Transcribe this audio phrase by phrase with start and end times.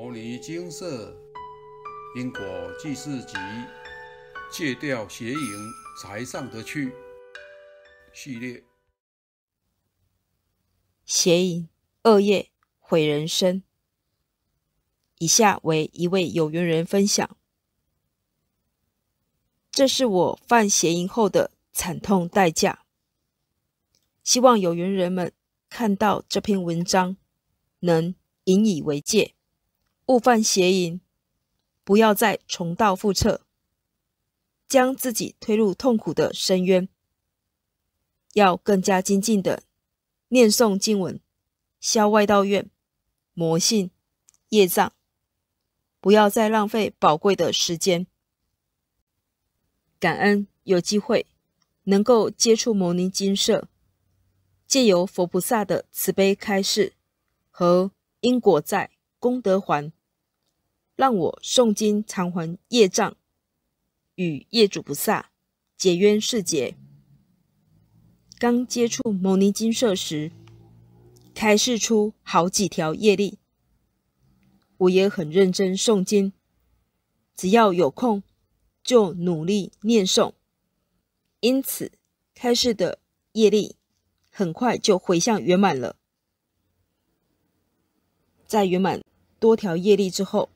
[0.00, 1.12] 牟尼金色
[2.14, 2.40] 因果
[2.80, 3.34] 济世集
[4.48, 6.94] 戒掉邪淫才上得去
[8.14, 8.62] 系列。
[11.04, 11.68] 邪淫
[12.04, 12.48] 恶业
[12.78, 13.64] 毁人生。
[15.18, 17.36] 以下为一位有缘人分享：
[19.72, 22.84] 这是我犯邪淫后的惨痛代价。
[24.22, 25.32] 希望有缘人们
[25.68, 27.16] 看到这篇文章，
[27.80, 29.34] 能引以为戒。
[30.08, 31.02] 勿犯邪淫，
[31.84, 33.42] 不要再重蹈覆辙，
[34.66, 36.88] 将自己推入痛苦的深渊。
[38.32, 39.64] 要更加精进的
[40.28, 41.20] 念诵经文，
[41.78, 42.70] 消外道怨、
[43.34, 43.90] 魔性、
[44.48, 44.94] 业障，
[46.00, 48.06] 不要再浪费宝贵的时间。
[50.00, 51.26] 感恩有机会
[51.82, 53.68] 能够接触摩尼精舍，
[54.66, 56.94] 借由佛菩萨的慈悲开示
[57.50, 57.90] 和
[58.20, 59.92] 因果债功德还。
[60.98, 63.16] 让我诵经偿还业障，
[64.16, 65.30] 与业主菩萨
[65.76, 66.74] 解冤释结。
[68.36, 70.32] 刚接触牟尼精舍时，
[71.36, 73.38] 开示出好几条业力，
[74.76, 76.32] 我也很认真诵经，
[77.36, 78.24] 只要有空
[78.82, 80.32] 就努力念诵，
[81.38, 81.92] 因此
[82.34, 82.98] 开示的
[83.34, 83.76] 业力
[84.32, 85.94] 很快就回向圆满了。
[88.48, 89.04] 在圆满
[89.38, 90.50] 多条业力之后，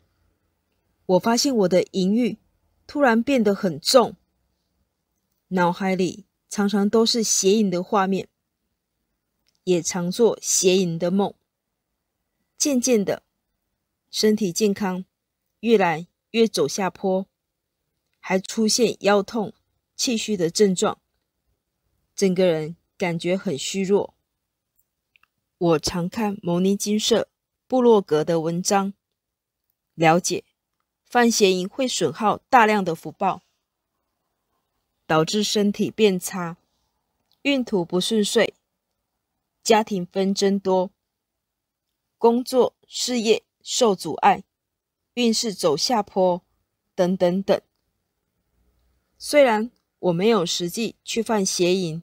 [1.06, 2.39] 我发现我的淫欲
[2.86, 4.17] 突然变得很重，
[5.48, 8.28] 脑海里常常都是邪淫的画面，
[9.64, 11.34] 也常做邪淫的梦。
[12.56, 13.25] 渐渐的，
[14.11, 15.05] 身体健康
[15.61, 17.27] 越来越走下坡，
[18.20, 19.53] 还出现腰痛、
[19.97, 21.00] 气虚的症状，
[22.14, 24.14] 整个人感觉很虚弱。
[25.58, 27.28] 我常看牟尼金舍
[27.67, 28.95] 部落格的文章，
[29.95, 30.45] 了解。
[31.13, 33.43] 犯邪淫会损耗大量的福报，
[35.07, 36.57] 导致身体变差，
[37.42, 38.55] 运途不顺遂，
[39.63, 40.91] 家庭纷争多，
[42.17, 44.42] 工作事业受阻碍，
[45.13, 46.41] 运势走下坡，
[46.95, 47.61] 等等等。
[49.19, 52.03] 虽然我没有实际去犯邪淫，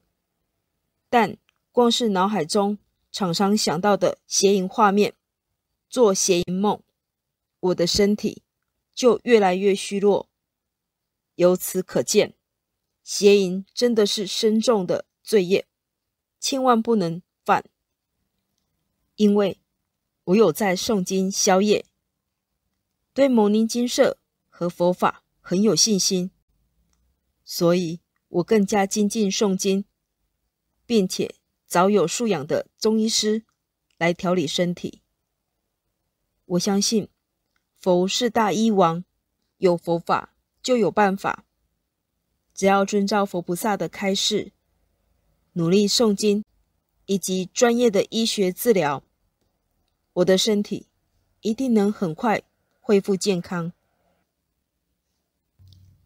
[1.10, 1.36] 但
[1.72, 2.78] 光是脑海中
[3.12, 5.16] 常常想到的邪淫画面，
[5.90, 6.80] 做邪淫梦，
[7.60, 8.44] 我的身体。
[9.00, 10.30] 就越来越虚弱。
[11.36, 12.36] 由此可见，
[13.02, 15.70] 邪淫真的是深重的罪业，
[16.38, 17.70] 千万不能犯。
[19.16, 19.62] 因为
[20.26, 21.86] 我有在诵经消业，
[23.14, 24.18] 对牟尼精舍
[24.50, 26.32] 和佛法很有信心，
[27.46, 29.86] 所以我更加精进诵经，
[30.86, 33.46] 并且找有素养的中医师
[33.98, 35.02] 来调理身体。
[36.44, 37.08] 我相信。
[37.80, 39.06] 佛是大医王，
[39.58, 41.46] 有佛法就有办法。
[42.54, 44.52] 只要遵照佛菩萨的开示，
[45.54, 46.44] 努力诵经，
[47.06, 49.02] 以及专业的医学治疗，
[50.12, 50.88] 我的身体
[51.40, 52.44] 一定能很快
[52.82, 53.72] 恢复健康。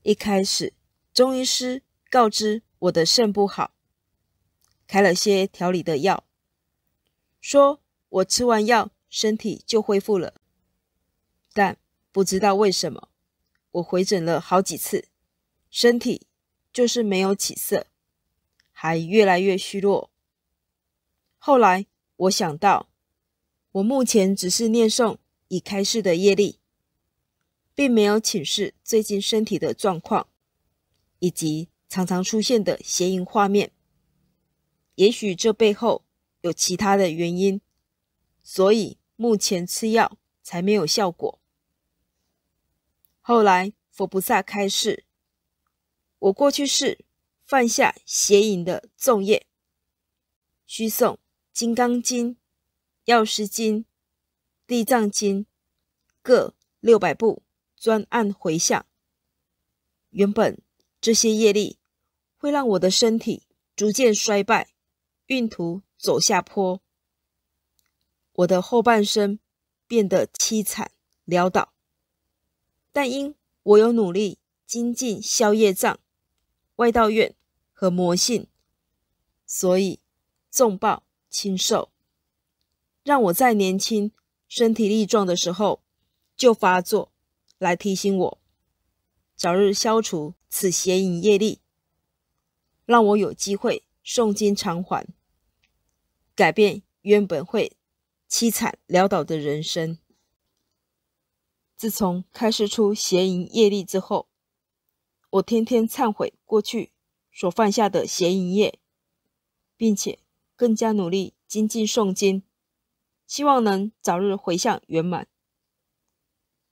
[0.03, 0.73] 一开始，
[1.11, 1.81] 中医师
[2.11, 3.73] 告知我的肾不好，
[4.85, 6.23] 开了些调理的药，
[7.41, 10.35] 说我吃完药，身体就恢复了。
[11.53, 11.77] 但
[12.11, 13.09] 不知道为什么，
[13.71, 15.07] 我回诊了好几次，
[15.69, 16.27] 身体
[16.73, 17.87] 就是没有起色，
[18.71, 20.09] 还越来越虚弱。
[21.37, 22.89] 后来我想到，
[23.71, 26.59] 我目前只是念诵已开示的业力，
[27.75, 30.27] 并没有请示最近身体的状况，
[31.19, 33.71] 以及常常出现的邪淫画面。
[34.95, 36.05] 也许这背后
[36.41, 37.61] 有其他的原因，
[38.43, 41.39] 所以目前吃药才没有效果。
[43.25, 45.05] 后来，佛菩萨开示，
[46.19, 47.05] 我过去世
[47.45, 49.47] 犯下邪淫的重业，
[50.65, 51.13] 需诵
[51.53, 52.31] 《金刚经》
[53.05, 53.77] 《药师经》
[54.67, 55.45] 《地藏经》
[56.21, 57.43] 各六百部，
[57.77, 58.85] 专案回向。
[60.09, 60.61] 原本
[60.99, 61.79] 这些业力
[62.35, 64.73] 会让我的身体逐渐衰败，
[65.27, 66.81] 运途走下坡，
[68.33, 69.39] 我的后半生
[69.87, 70.91] 变得凄惨
[71.25, 71.72] 潦倒。
[72.93, 74.37] 但因我有努力
[74.67, 75.99] 精进消业障、
[76.75, 77.35] 外道怨
[77.73, 78.45] 和魔性，
[79.47, 79.99] 所以
[80.51, 81.89] 重报轻受，
[83.03, 84.11] 让我在年轻、
[84.47, 85.81] 身体力壮的时候
[86.37, 87.11] 就发作，
[87.57, 88.37] 来提醒我
[89.35, 91.59] 早日消除此邪淫业力，
[92.85, 95.07] 让我有机会诵经偿还，
[96.35, 97.75] 改变原本会
[98.29, 99.97] 凄惨潦倒的人生。
[101.83, 104.29] 自从开示出邪淫业力之后，
[105.31, 106.93] 我天天忏悔过去
[107.29, 108.79] 所犯下的邪淫业，
[109.75, 110.19] 并且
[110.55, 112.43] 更加努力精进诵经，
[113.27, 115.27] 希望能早日回向圆满。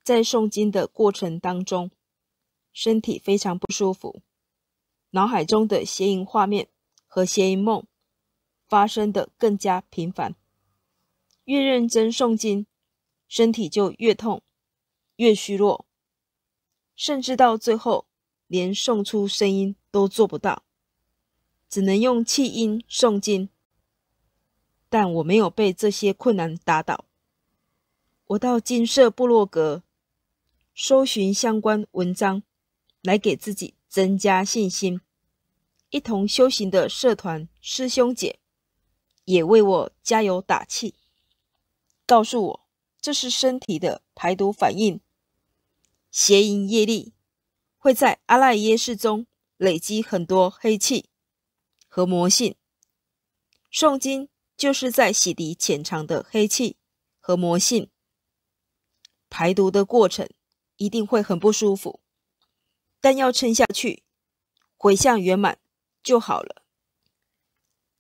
[0.02, 1.92] 在诵经的过程当中，
[2.72, 4.22] 身体非常不舒服，
[5.10, 6.70] 脑海中的邪淫画面
[7.06, 7.86] 和邪淫梦
[8.66, 10.36] 发生的更加频繁。
[11.44, 12.66] 越认真诵经，
[13.28, 14.42] 身体就越痛，
[15.22, 15.86] 越虚弱，
[16.96, 18.08] 甚至到最后。
[18.48, 20.64] 连送出声音都做不到，
[21.70, 23.48] 只能用气音诵经。
[24.90, 27.06] 但我没有被这些困难打倒。
[28.26, 29.84] 我到金色部落格
[30.76, 32.44] 搜寻相关文章，
[33.04, 35.00] 来给自己增加信心。
[35.92, 38.40] 一同修行的社团师兄姐
[39.24, 40.96] 也为我加油打气，
[42.06, 42.68] 告诉我
[43.00, 45.00] 这是身体的排毒反应，
[46.12, 47.16] 邪淫业力。
[47.84, 49.26] 会在阿赖耶识中
[49.58, 51.10] 累积很多黑气
[51.88, 52.56] 和魔性，
[53.74, 56.78] 诵经就是在洗涤潜藏的黑气
[57.20, 57.90] 和魔性，
[59.32, 60.30] 排毒的过程
[60.76, 62.04] 一定会很不舒服，
[63.00, 64.04] 但要撑下去，
[64.78, 65.58] 回向圆满
[66.04, 66.64] 就好了。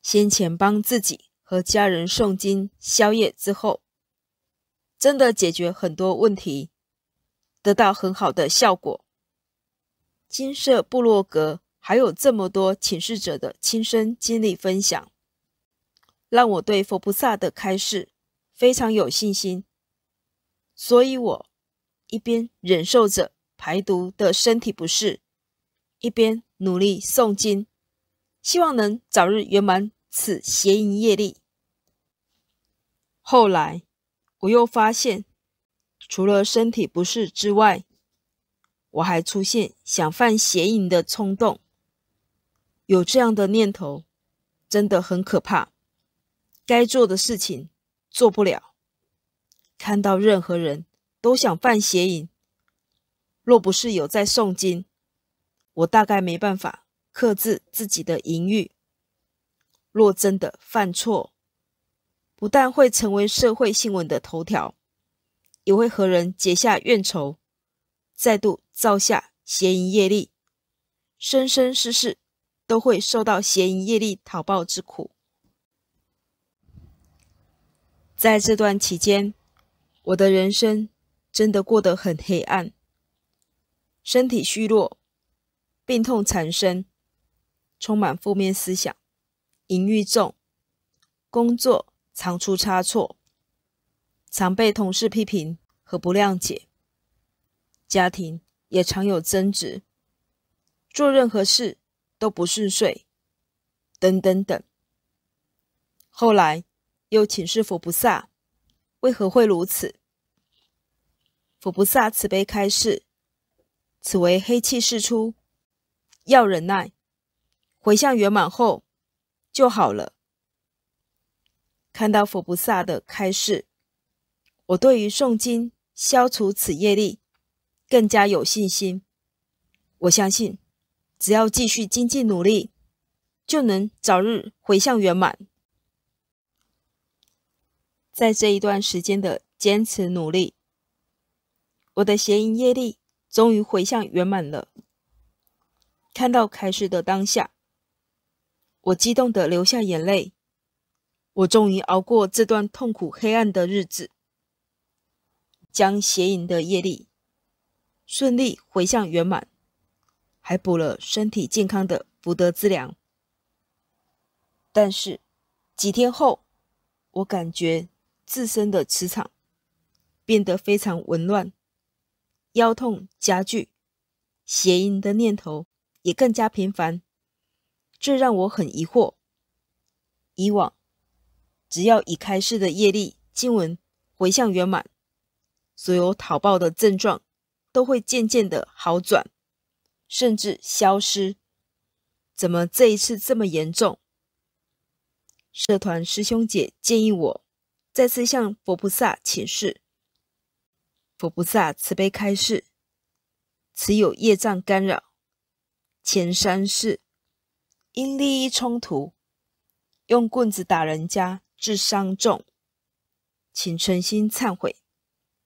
[0.03, 3.81] 先前帮自己和家人诵经消业之后，
[4.99, 6.69] 真的解决很多问题，
[7.61, 9.05] 得到很好的效果。
[10.27, 15.11] 金色部落格还有这么多请示者的亲身经历分享，
[16.29, 18.09] 让我对佛菩萨的开示
[18.53, 19.65] 非常有信心。
[20.73, 21.49] 所以，我
[22.07, 25.19] 一边忍受着排毒的身体不适，
[25.99, 27.67] 一边努力诵经，
[28.41, 31.37] 希望能早日圆满此邪淫业力。
[33.21, 33.83] 后来，
[34.39, 35.25] 我又发现，
[36.07, 37.85] 除了身体不适之外，
[38.89, 41.59] 我还出现想犯邪淫的冲动，
[42.85, 44.03] 有这样的念头，
[44.67, 45.71] 真的很可怕。
[46.65, 47.69] 该做的事情
[48.09, 48.73] 做不了，
[49.77, 50.85] 看到任何人
[51.21, 52.27] 都想犯邪淫，
[53.43, 54.85] 若不是有在诵经，
[55.73, 58.71] 我大概没办法克制自己的淫欲。
[59.91, 61.33] 若真的犯错，
[62.35, 64.75] 不但会成为社会新闻的头条，
[65.63, 67.37] 也会和人结下怨仇。
[68.13, 70.29] 再度造下邪淫业力，
[71.17, 72.19] 生生世世
[72.67, 75.11] 都会受到邪淫业力讨报之苦。
[78.15, 79.33] 在这段期间，
[80.03, 80.89] 我的人生
[81.31, 82.71] 真的过得很黑暗，
[84.03, 84.99] 身体虚弱，
[85.83, 86.85] 病痛缠身，
[87.79, 88.95] 充满负面思想，
[89.67, 90.35] 淫欲重，
[91.31, 93.17] 工作常出差错，
[94.31, 96.67] 常被同事批评和不谅解。
[97.87, 99.83] 家庭也常有争执，
[100.89, 101.77] 做任何事
[102.17, 103.05] 都不顺遂，
[103.99, 104.63] 等等等。
[106.09, 106.63] 后来
[107.09, 108.29] 又请示佛菩萨，
[109.01, 109.99] 为何会如此？
[111.59, 113.03] 佛菩萨慈悲开示，
[113.99, 115.35] 此为黑气释出，
[116.23, 116.93] 要忍耐，
[117.77, 118.83] 回向圆满后
[119.51, 120.13] 就好了。
[121.91, 123.67] 看到佛菩萨的开示，
[124.71, 127.19] 我对于诵经消除此业力。
[127.89, 129.01] 更加有信心，
[129.97, 130.57] 我相信，
[131.19, 132.71] 只要继续精进努力，
[133.45, 135.37] 就能早日回向圆满。
[138.13, 140.53] 在这一段时间的坚持努力，
[141.95, 142.97] 我的邪淫业力
[143.29, 144.69] 终于回向圆满了。
[146.13, 147.51] 看到开始的当下，
[148.79, 150.31] 我激动的流下眼泪。
[151.33, 154.11] 我终于熬过这段痛苦黑暗的日子，
[155.71, 157.07] 将邪淫的业力。
[158.05, 159.47] 顺利回向圆满，
[160.41, 162.95] 还补了身体健康的福德资粮。
[164.73, 165.21] 但是
[165.77, 166.43] 几天后，
[167.11, 167.87] 我感觉
[168.25, 169.31] 自身的磁场
[170.25, 171.53] 变得非常紊乱，
[172.53, 173.69] 腰痛加剧，
[174.45, 175.65] 邪淫的念头
[176.01, 177.01] 也更加频繁。
[177.97, 179.13] 这让我很疑惑。
[180.35, 180.73] 以往
[181.69, 183.77] 只要已开示的业力经文
[184.17, 184.89] 回向圆满，
[185.83, 187.23] 所有讨报的症状。
[187.73, 189.31] 都会渐渐的好转，
[190.05, 191.37] 甚至消失。
[192.35, 193.97] 怎么这一次这么严重？
[195.53, 197.45] 社团师兄姐建议我
[197.93, 199.79] 再次向佛菩萨请示。
[201.17, 202.65] 佛菩萨慈悲开示：
[203.73, 205.13] 此有业障干扰，
[206.03, 206.99] 前三世
[207.93, 209.13] 因利益冲突，
[210.07, 212.43] 用棍子打人家致伤重，
[213.53, 214.80] 请诚心忏悔，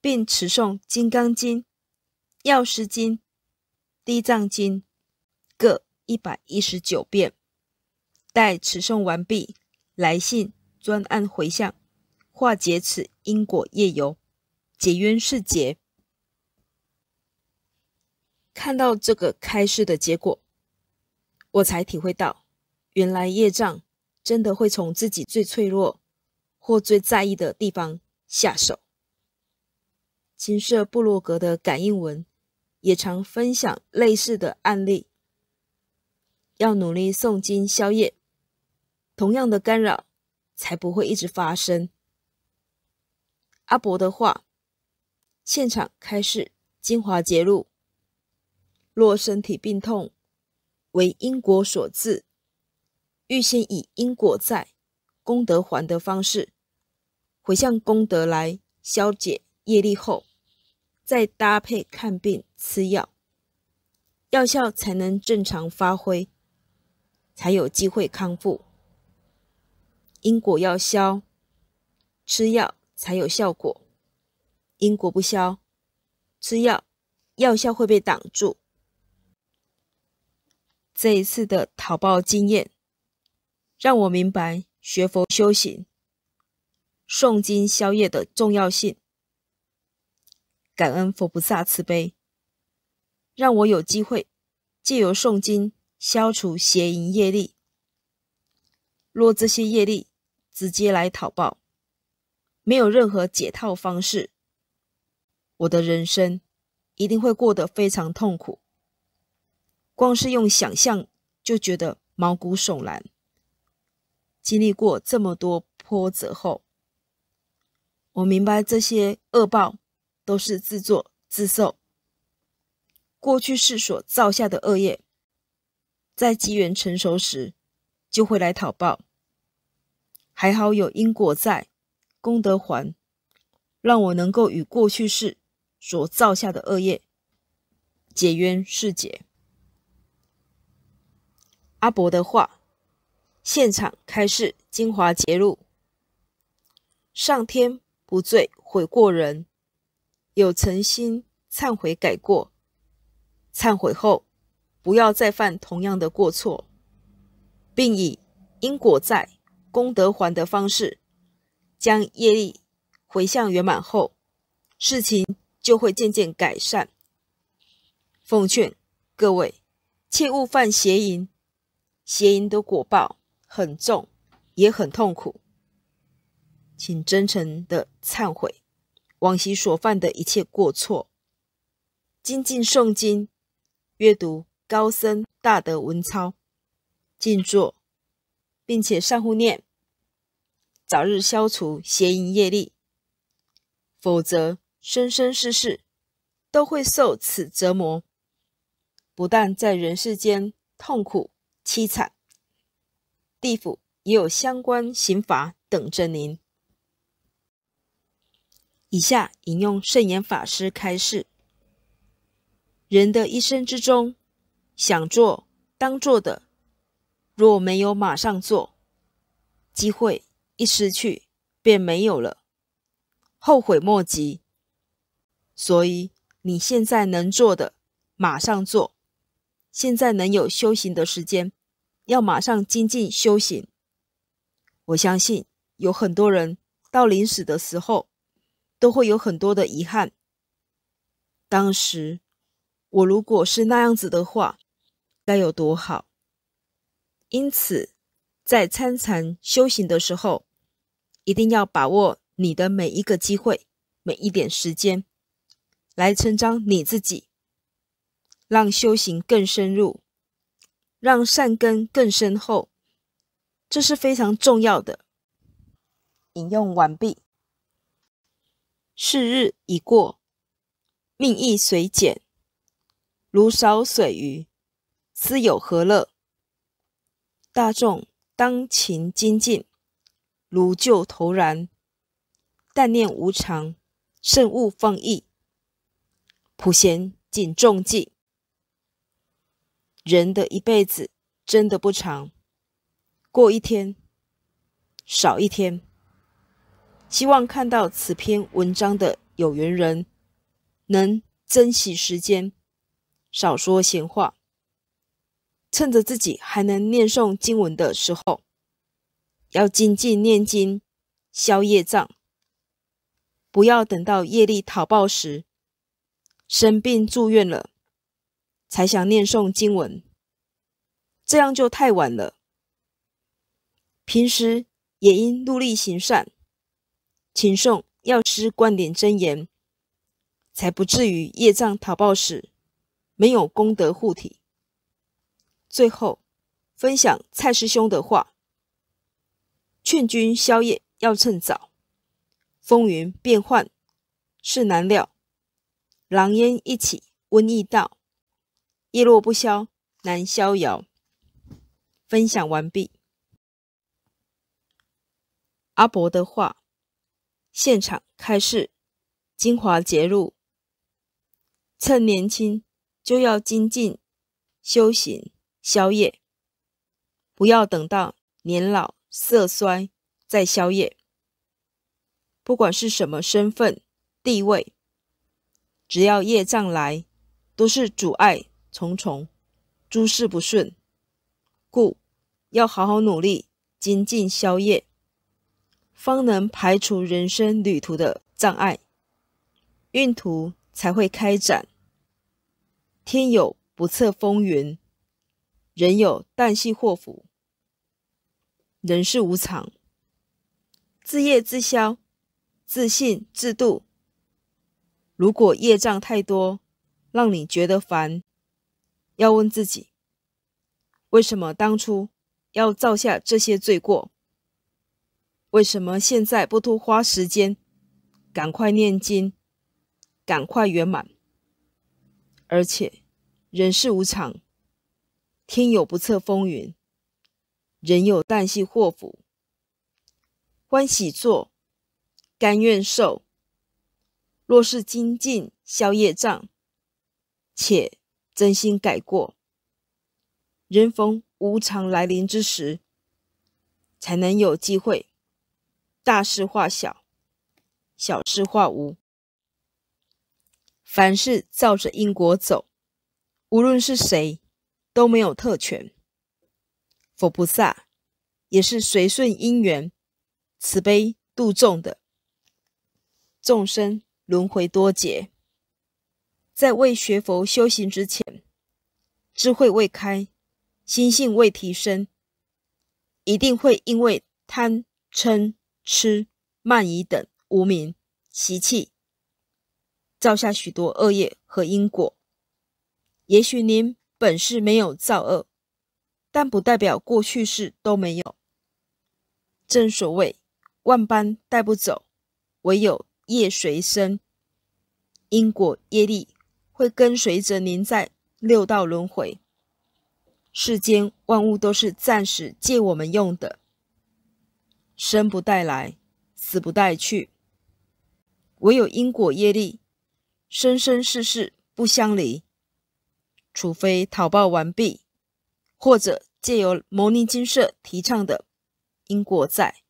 [0.06, 1.62] 并持诵《金刚经》
[2.44, 3.14] 《药师经》
[4.06, 4.82] 《地藏经》
[5.58, 7.34] 各一百一十九遍。
[8.32, 9.56] 待持诵完毕，
[9.96, 11.74] 来信专案回向，
[12.32, 14.16] 化解此因果业由，
[14.78, 15.80] 解冤释结。
[18.54, 20.40] 看到这个开示的结果，
[21.50, 22.46] 我才体会到，
[22.94, 23.82] 原来业障
[24.24, 26.00] 真的会从自己最脆弱
[26.60, 28.85] 或最在意的地方下手。
[30.38, 32.26] 金色部落格的感应文
[32.82, 35.08] 也常分享类似的案例，
[36.58, 38.14] 要努力诵经消业，
[39.16, 40.06] 同样的干扰
[40.56, 41.90] 才不会一直发生。
[43.66, 44.44] 阿伯的话，
[45.44, 46.52] 现场开示
[46.82, 47.68] 精华节录。
[48.94, 50.12] 若身体病痛
[50.92, 52.24] 为因果所致，
[53.28, 54.70] 预先以因果债、
[55.24, 56.54] 功德还的方式
[57.42, 60.25] 回向功德来消解业力后，
[61.06, 63.10] 再搭配看病吃药，
[64.32, 66.28] 药效才能正常发挥，
[67.36, 68.66] 才有机会康复。
[70.22, 71.22] 因果要消，
[72.26, 73.82] 吃药才有效果；
[74.78, 75.60] 因果不消，
[76.42, 76.84] 吃药
[77.36, 78.58] 药效会被挡住。
[80.96, 82.72] 这一次的淘宝经验，
[83.78, 85.86] 让我明白学佛修行、
[87.08, 88.98] 诵经消业的重要性。
[90.76, 92.14] 感恩佛菩萨慈悲，
[93.34, 94.28] 让我有机会
[94.84, 97.56] 借由诵经消除邪淫业力。
[99.14, 100.08] 若这些业力
[100.52, 101.58] 直接来讨报，
[102.64, 104.30] 没有任何解套方式，
[105.56, 106.42] 我的人生
[106.96, 108.60] 一定会过得非常痛苦。
[109.94, 111.08] 光是用想象
[111.42, 113.06] 就觉得毛骨悚然。
[114.42, 116.66] 经历过这么多波折后，
[118.12, 119.78] 我明白这些恶报
[120.26, 121.78] 都是自作自受。
[123.20, 125.00] 过去世所造下的恶业，
[126.16, 127.54] 在机缘成熟时
[128.10, 129.00] 就会来讨报。
[130.34, 131.68] 还好有因果在，
[132.20, 132.94] 功德还，
[133.80, 135.38] 让我能够与过去世
[135.80, 137.02] 所造下的恶业
[138.14, 139.22] 解冤释结。
[141.80, 142.60] 阿伯的话，
[143.44, 145.60] 现场开示精华节录：
[147.14, 149.46] 上天不罪悔过人，
[150.36, 152.52] 有诚心忏悔改过，
[153.54, 154.26] 忏悔后
[154.82, 156.68] 不要再犯同样的过错，
[157.74, 158.20] 并以
[158.60, 159.40] 因果债、
[159.72, 161.00] 功德还的方式，
[161.80, 162.60] 将业力
[163.06, 164.18] 回向圆满后，
[164.78, 165.26] 事情
[165.62, 166.90] 就会渐渐改善。
[168.22, 168.76] 奉劝
[169.16, 169.62] 各位，
[170.10, 171.30] 切勿犯邪淫。
[172.04, 174.10] 邪淫的果报很重，
[174.56, 175.40] 也很痛苦，
[176.76, 178.64] 请真诚的忏悔
[179.20, 181.10] 往昔所犯的一切过错，
[182.22, 183.30] 精进诵经，
[183.98, 186.34] 阅读高僧大德文钞，
[187.18, 187.76] 静坐，
[188.66, 189.64] 并且善护念，
[190.86, 192.74] 早日消除邪淫业力，
[194.00, 195.82] 否则生生世世
[196.52, 198.04] 都会受此折磨，
[199.14, 201.32] 不但在人世间痛苦。
[201.64, 202.14] 凄惨，
[203.42, 206.38] 地府也有相关刑罚等着您。
[208.96, 211.28] 以下引用圣严法师开示：
[212.88, 214.16] 人的一生之中，
[214.78, 215.46] 想做、
[215.78, 216.44] 当做的，
[217.36, 218.78] 若没有马上做，
[219.74, 220.24] 机会
[220.56, 221.24] 一失去
[221.62, 222.38] 便没有了，
[223.38, 224.40] 后悔莫及。
[225.54, 226.12] 所以
[226.44, 227.74] 你现在能做的，
[228.16, 228.96] 马上做。
[229.74, 231.52] 现在能有修行的时间，
[232.06, 233.68] 要马上精进修行。
[234.86, 235.44] 我相信
[235.76, 236.58] 有很多人
[236.90, 238.08] 到临死的时候，
[238.80, 240.12] 都会有很多的遗憾。
[241.48, 242.20] 当时
[242.90, 244.58] 我如果是那样子的话，
[245.26, 246.08] 该有多好！
[247.30, 247.94] 因此，
[248.44, 250.46] 在参禅修行的时候，
[251.24, 253.68] 一定要把握你的每一个机会，
[254.04, 255.06] 每一点时间，
[255.96, 257.28] 来成长你自己。
[258.48, 260.02] 让修行更深入，
[261.00, 262.70] 让善根更深厚，
[263.68, 265.04] 这是非常重要的。
[266.34, 267.25] 引用完毕。
[268.98, 270.22] 是日已过，
[271.18, 272.22] 命亦随减，
[273.30, 274.48] 如少水鱼，
[275.14, 276.10] 斯有何乐？
[277.52, 279.66] 大众当勤精进，
[280.48, 281.68] 如旧投然。
[282.74, 283.76] 但念无常，
[284.22, 285.26] 慎勿放逸。
[286.56, 288.14] 普贤谨重记。
[290.04, 291.10] 人的一辈子
[291.46, 292.32] 真的不长，
[293.32, 293.98] 过一天
[295.06, 295.86] 少一天。
[297.16, 300.06] 希望看到此篇文章的有缘人
[300.88, 302.52] 能珍惜时间，
[303.32, 304.36] 少说闲话，
[305.72, 308.42] 趁着自己还能念诵经文的时候，
[309.52, 310.82] 要精进念经，
[311.32, 312.10] 消业障。
[313.50, 315.46] 不要等到业力讨报时，
[316.50, 317.70] 生病住院了，
[318.68, 320.04] 才想念诵经文，
[321.26, 322.36] 这样就太晚了。
[324.04, 324.66] 平时
[325.00, 326.34] 也应努力行善，
[327.36, 329.50] 勤诵药师观点真言，
[330.54, 332.50] 才不至于业障讨报时
[333.16, 334.40] 没有功德护体。
[335.68, 336.22] 最后
[336.78, 338.34] 分享蔡师兄的话：
[339.84, 341.72] 劝君宵夜要趁早。
[342.62, 343.70] 风云变幻
[344.42, 345.14] 是难料，
[346.08, 347.98] 狼烟一起瘟疫到，
[348.92, 349.68] 叶落不消
[350.04, 350.86] 难逍遥。
[352.08, 352.92] 分享完毕。
[355.74, 356.64] 阿伯的话，
[357.56, 358.70] 现场开示，
[359.38, 360.36] 精华节录：
[361.80, 362.66] 趁年轻
[363.02, 363.98] 就要精进
[364.62, 365.32] 修行
[365.62, 366.20] 消业，
[367.34, 369.90] 不要等到年老色衰
[370.28, 370.98] 再消业。
[372.44, 373.82] 不管是什么身份、
[374.22, 374.74] 地位，
[375.88, 377.06] 只要业障来，
[377.56, 379.30] 都是阻碍重重，
[379.90, 380.76] 诸事不顺。
[381.70, 381.96] 故
[382.50, 383.48] 要好好努力，
[383.80, 384.86] 精进消业，
[385.96, 388.78] 方能排除人生旅途的障碍，
[389.92, 391.68] 运途才会开展。
[393.04, 394.78] 天有不测风云，
[395.74, 397.26] 人有旦夕祸福。
[398.82, 399.72] 人世无常，
[401.04, 401.98] 自业自消。
[402.68, 403.84] 自信自度。
[405.16, 406.60] 如果业障太多，
[407.12, 408.24] 让你觉得烦，
[409.18, 409.90] 要问自己：
[411.12, 412.10] 为什么当初
[412.54, 414.12] 要造下这些罪过？
[415.56, 417.56] 为什么现在不多花时间，
[418.34, 419.32] 赶快念经，
[420.26, 421.10] 赶快圆满？
[422.48, 423.04] 而且
[423.52, 424.42] 人世无常，
[425.48, 426.76] 天有不测风云，
[427.80, 429.20] 人有旦夕祸福，
[430.68, 431.54] 欢喜做。
[432.38, 433.24] 甘愿受，
[434.46, 436.50] 若是精进消业障，
[437.56, 437.98] 且
[438.34, 439.34] 真心改过，
[440.68, 442.82] 人逢无常来临之时，
[444.02, 445.08] 才能有机会
[446.06, 447.04] 大事化小，
[447.98, 448.96] 小事化无。
[450.84, 452.68] 凡事照着因果走，
[453.50, 454.40] 无论是谁
[454.94, 455.92] 都没有特权。
[457.16, 457.88] 佛菩萨
[458.50, 459.92] 也是随顺因缘，
[460.60, 462.00] 慈悲度众的。
[463.42, 465.32] 众生轮回多劫，
[466.54, 468.44] 在未学佛修行之前，
[469.34, 470.28] 智慧未开，
[470.86, 472.08] 心性未提升，
[473.24, 476.28] 一定会因为贪嗔痴
[476.62, 477.96] 慢疑等无明
[478.30, 478.90] 习气，
[480.20, 482.18] 造下许多恶业和因果。
[483.28, 485.48] 也许您本是没有造恶，
[486.32, 488.36] 但不代表过去世都没有。
[489.68, 490.36] 正所谓
[490.84, 492.06] 万般带不走，
[492.64, 493.06] 唯有。
[493.28, 494.20] 业随身，
[495.30, 496.28] 因果业力
[496.72, 499.40] 会跟随着您在六道轮回。
[500.54, 503.58] 世间万物都是暂时借我们用的，
[504.98, 505.98] 生不带来，
[506.36, 507.30] 死不带去。
[508.60, 509.80] 唯有因果业力，
[510.50, 512.44] 生生世世不相离。
[513.54, 515.02] 除非讨报完毕，
[515.78, 518.46] 或者借由牟尼精舍提倡的
[519.08, 519.84] 因果债、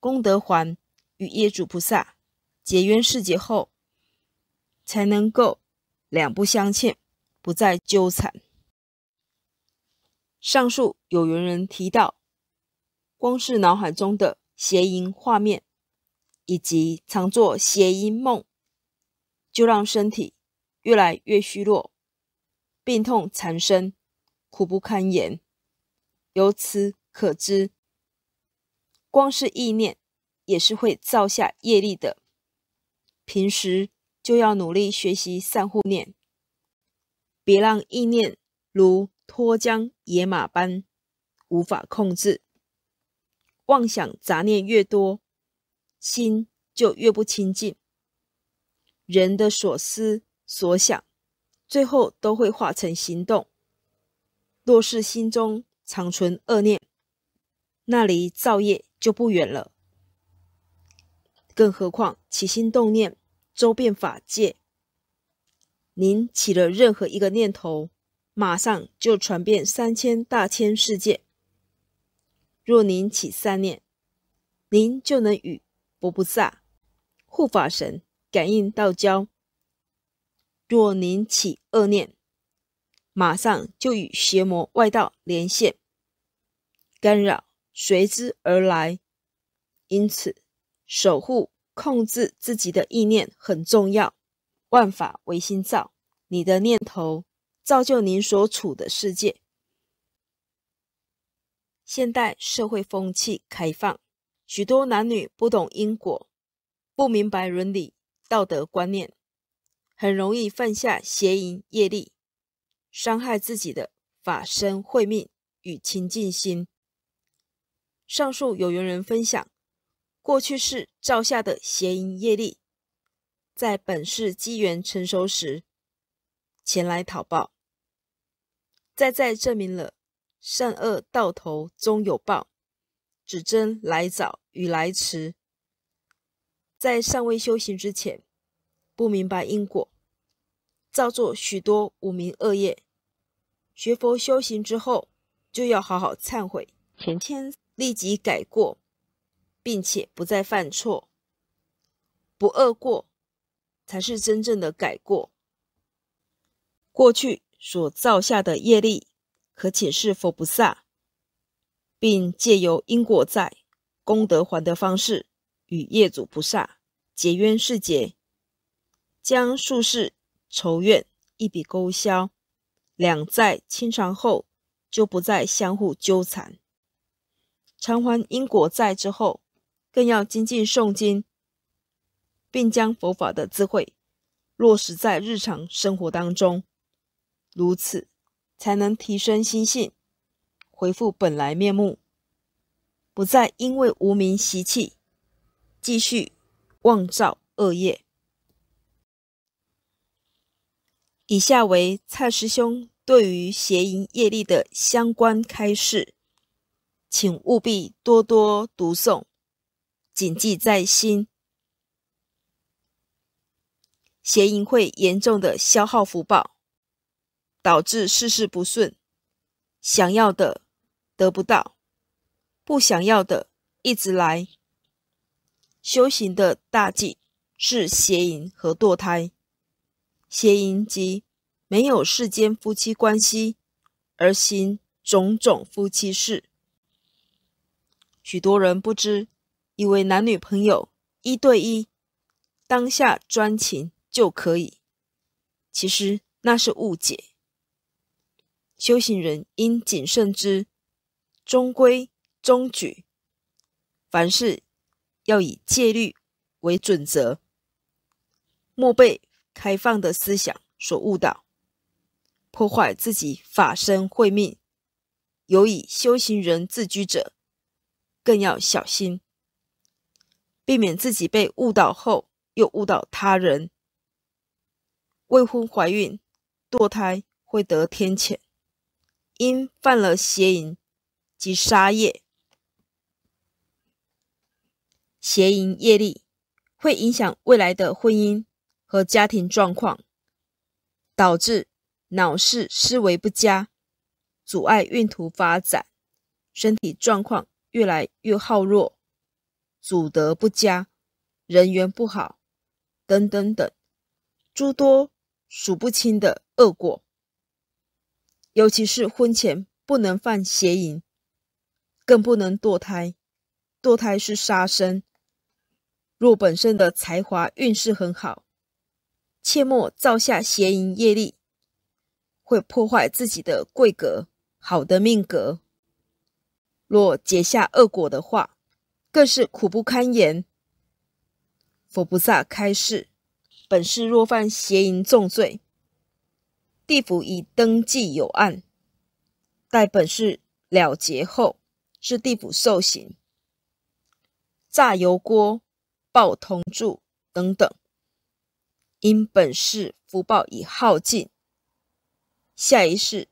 [0.00, 0.76] 功德还
[1.16, 2.14] 与业主菩萨。
[2.62, 3.72] 结缘世界后，
[4.84, 5.60] 才能够
[6.08, 6.96] 两不相欠，
[7.40, 8.40] 不再纠缠。
[10.40, 12.14] 上述有缘人提到，
[13.16, 15.62] 光是脑海中的邪淫画面，
[16.46, 18.44] 以及常做邪淫梦，
[19.52, 20.34] 就让身体
[20.82, 21.92] 越来越虚弱，
[22.84, 23.94] 病痛缠身，
[24.50, 25.40] 苦不堪言。
[26.34, 27.70] 由此可知，
[29.10, 29.98] 光是意念
[30.44, 32.18] 也是会造下业力的。
[33.24, 33.90] 平时
[34.22, 36.14] 就要努力学习善护念，
[37.44, 38.36] 别让意念
[38.72, 40.84] 如脱缰野马般
[41.48, 42.41] 无法控制。
[43.72, 45.22] 妄想杂念越多，
[45.98, 47.74] 心就越不清净。
[49.06, 51.02] 人的所思所想，
[51.66, 53.48] 最后都会化成行动。
[54.62, 56.82] 若是心中常存恶念，
[57.86, 59.72] 那离造业就不远了。
[61.54, 63.16] 更何况起心动念，
[63.54, 64.56] 周遍法界。
[65.94, 67.88] 您起了任何一个念头，
[68.34, 71.24] 马上就传遍三千大千世界。
[72.64, 73.82] 若您起善念，
[74.70, 75.62] 您就能与
[75.98, 76.62] 佛菩萨、
[77.24, 79.26] 护法神感应道交。
[80.68, 82.14] 若您起恶念，
[83.12, 85.76] 马上就与邪魔外道连线，
[87.00, 87.44] 干扰
[87.74, 89.00] 随之而来。
[89.88, 90.36] 因此，
[90.86, 94.14] 守护控制自己的意念很重要。
[94.68, 95.92] 万法唯心造，
[96.28, 97.24] 你的念头
[97.62, 99.41] 造就您所处的世界。
[101.84, 104.00] 现代社会风气开放，
[104.46, 106.28] 许多男女不懂因果，
[106.94, 107.94] 不明白伦理
[108.28, 109.12] 道德观念，
[109.94, 112.12] 很容易犯下邪淫业力，
[112.90, 113.90] 伤害自己的
[114.22, 115.28] 法身慧命
[115.62, 116.66] 与清净心。
[118.06, 119.50] 上述有缘人分享，
[120.20, 122.58] 过去世造下的邪淫业力，
[123.54, 125.64] 在本世机缘成熟时，
[126.64, 127.52] 前来讨报，
[128.94, 129.94] 再再证明了。
[130.44, 132.48] 善恶到头终有报，
[133.24, 135.36] 只争来早与来迟。
[136.76, 138.24] 在尚未修行之前，
[138.96, 139.88] 不明白因果，
[140.90, 142.82] 造作许多无名恶业。
[143.76, 145.08] 学佛修行之后，
[145.52, 148.76] 就要好好忏悔，前天立即改过，
[149.62, 151.08] 并且不再犯错。
[152.36, 153.06] 不恶过，
[153.86, 155.30] 才是真正的改过。
[156.90, 159.06] 过去所造下的业力。
[159.54, 160.84] 可请示佛菩萨，
[161.98, 163.56] 并借由因果债、
[164.04, 165.26] 功德还的方式，
[165.66, 166.78] 与业主菩萨
[167.14, 168.14] 结冤释结，
[169.22, 170.14] 将数世
[170.48, 172.30] 仇怨一笔勾销，
[172.96, 174.46] 两债清偿后，
[174.90, 176.58] 就不再相互纠缠。
[177.78, 179.42] 偿还因果债之后，
[179.90, 181.24] 更要精进诵经，
[182.50, 183.94] 并将佛法的智慧
[184.56, 186.64] 落实在日常生活当中，
[187.54, 188.08] 如此。
[188.62, 189.90] 才能提升心性，
[190.70, 191.98] 恢复本来面目，
[193.12, 194.92] 不再因为无明习气
[195.80, 196.30] 继续
[196.82, 198.04] 妄造恶业。
[201.26, 206.14] 以下为蔡师兄对于邪淫业力的相关开示，
[207.10, 209.24] 请务必多多读诵，
[210.14, 211.26] 谨记在心。
[214.22, 216.54] 邪淫会严重的消耗福报。
[217.62, 218.94] 导致事事不顺，
[219.80, 220.60] 想要的
[221.16, 221.76] 得不到，
[222.64, 223.48] 不想要的
[223.82, 224.48] 一直来。
[225.80, 227.16] 修行的大忌
[227.56, 229.30] 是邪淫和堕胎。
[230.28, 231.22] 邪淫即
[231.68, 233.56] 没有世间夫妻关系，
[234.16, 236.44] 而行种种夫妻事。
[238.22, 239.28] 许多人不知，
[239.76, 240.88] 以为男女朋友
[241.22, 241.88] 一对一，
[242.66, 244.78] 当下专情就可以，
[245.70, 247.24] 其实那是误解。
[248.82, 250.66] 修行人应谨慎之，
[251.44, 252.10] 中规
[252.42, 253.04] 中矩，
[254.10, 254.64] 凡事
[255.26, 256.16] 要以戒律
[256.62, 257.38] 为准则，
[258.74, 259.22] 莫被
[259.54, 261.44] 开放的思想所误导，
[262.50, 264.58] 破坏自己法身慧命。
[265.46, 267.32] 尤以修行人自居者，
[268.24, 269.20] 更要小心，
[270.64, 273.70] 避免自己被误导后又误导他人。
[275.28, 276.18] 未婚怀孕、
[276.68, 278.40] 堕胎会得天谴。
[279.38, 280.76] 因犯了邪淫
[281.36, 282.22] 及杀业，
[285.20, 286.22] 邪淫业力
[286.76, 288.44] 会影响未来的婚姻
[288.84, 289.98] 和家庭状况，
[291.16, 291.66] 导致
[292.08, 293.68] 脑室思维不佳，
[294.44, 295.86] 阻碍孕途发展，
[296.52, 298.96] 身体状况越来越耗弱，
[299.80, 300.88] 祖德不佳，
[301.46, 302.38] 人缘不好，
[303.06, 303.72] 等等等，
[304.54, 305.10] 诸多
[305.48, 307.01] 数不清的恶果。
[308.54, 311.02] 尤其是婚前不能犯邪淫，
[312.04, 313.14] 更不能堕胎。
[313.80, 315.02] 堕胎是杀生。
[316.18, 318.44] 若本身的才华运势很好，
[319.42, 321.34] 切莫造下邪淫业力，
[322.42, 325.60] 会破坏自己的贵格、好的命格。
[326.86, 328.56] 若结下恶果的话，
[329.10, 330.44] 更是苦不堪言。
[331.88, 333.08] 佛菩萨开示：
[333.66, 335.60] 本世若犯邪淫重罪。
[336.86, 338.62] 地府已登记有案，
[339.70, 341.58] 待本世了结后，
[342.00, 343.16] 是地府受刑、
[344.68, 345.62] 炸油锅、
[346.10, 347.70] 爆铜柱等等。
[349.00, 351.28] 因本世福报已耗尽，
[352.54, 353.28] 下一世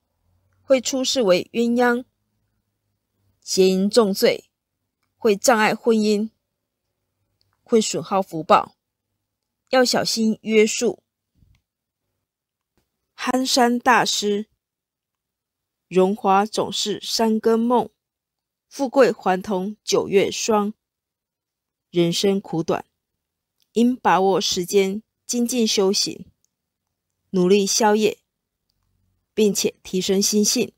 [0.62, 2.04] 会出世为鸳鸯。
[3.40, 4.50] 邪淫重罪
[5.16, 6.30] 会障碍婚姻，
[7.62, 8.76] 会损耗福报，
[9.70, 11.02] 要小心约束。
[13.22, 14.46] 憨山大师，
[15.88, 17.90] 荣华总是三更梦，
[18.66, 20.72] 富贵还同九月霜。
[21.90, 22.87] 人生苦短，
[23.74, 26.24] 应把握时间精进修行，
[27.33, 28.20] 努力消业，
[29.35, 30.72] 并且提升心性。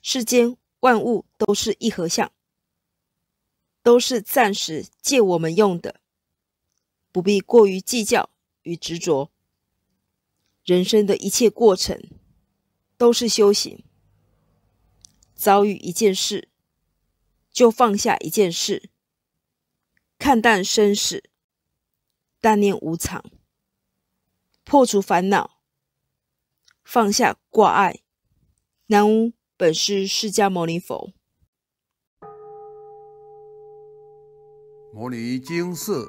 [0.00, 2.30] 世间万物都是一合相，
[3.82, 6.00] 都是暂时借我们用的，
[7.10, 8.30] 不必过于计较
[8.62, 9.33] 与执着。
[10.64, 12.02] 人生的一切过程
[12.96, 13.84] 都是修行。
[15.34, 16.48] 遭遇一件事，
[17.50, 18.90] 就放下一件事，
[20.18, 21.24] 看淡生死，
[22.40, 23.22] 淡念无常，
[24.64, 25.58] 破除烦恼，
[26.82, 28.00] 放下挂碍。
[28.86, 31.12] 南无本师释迦牟尼佛。
[34.92, 36.08] 摩尼精舍，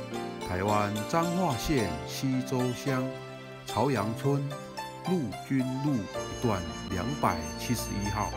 [0.51, 3.07] 台湾彰化县溪州乡
[3.65, 4.43] 朝阳村
[5.09, 8.29] 陆军路一段两百七十一号。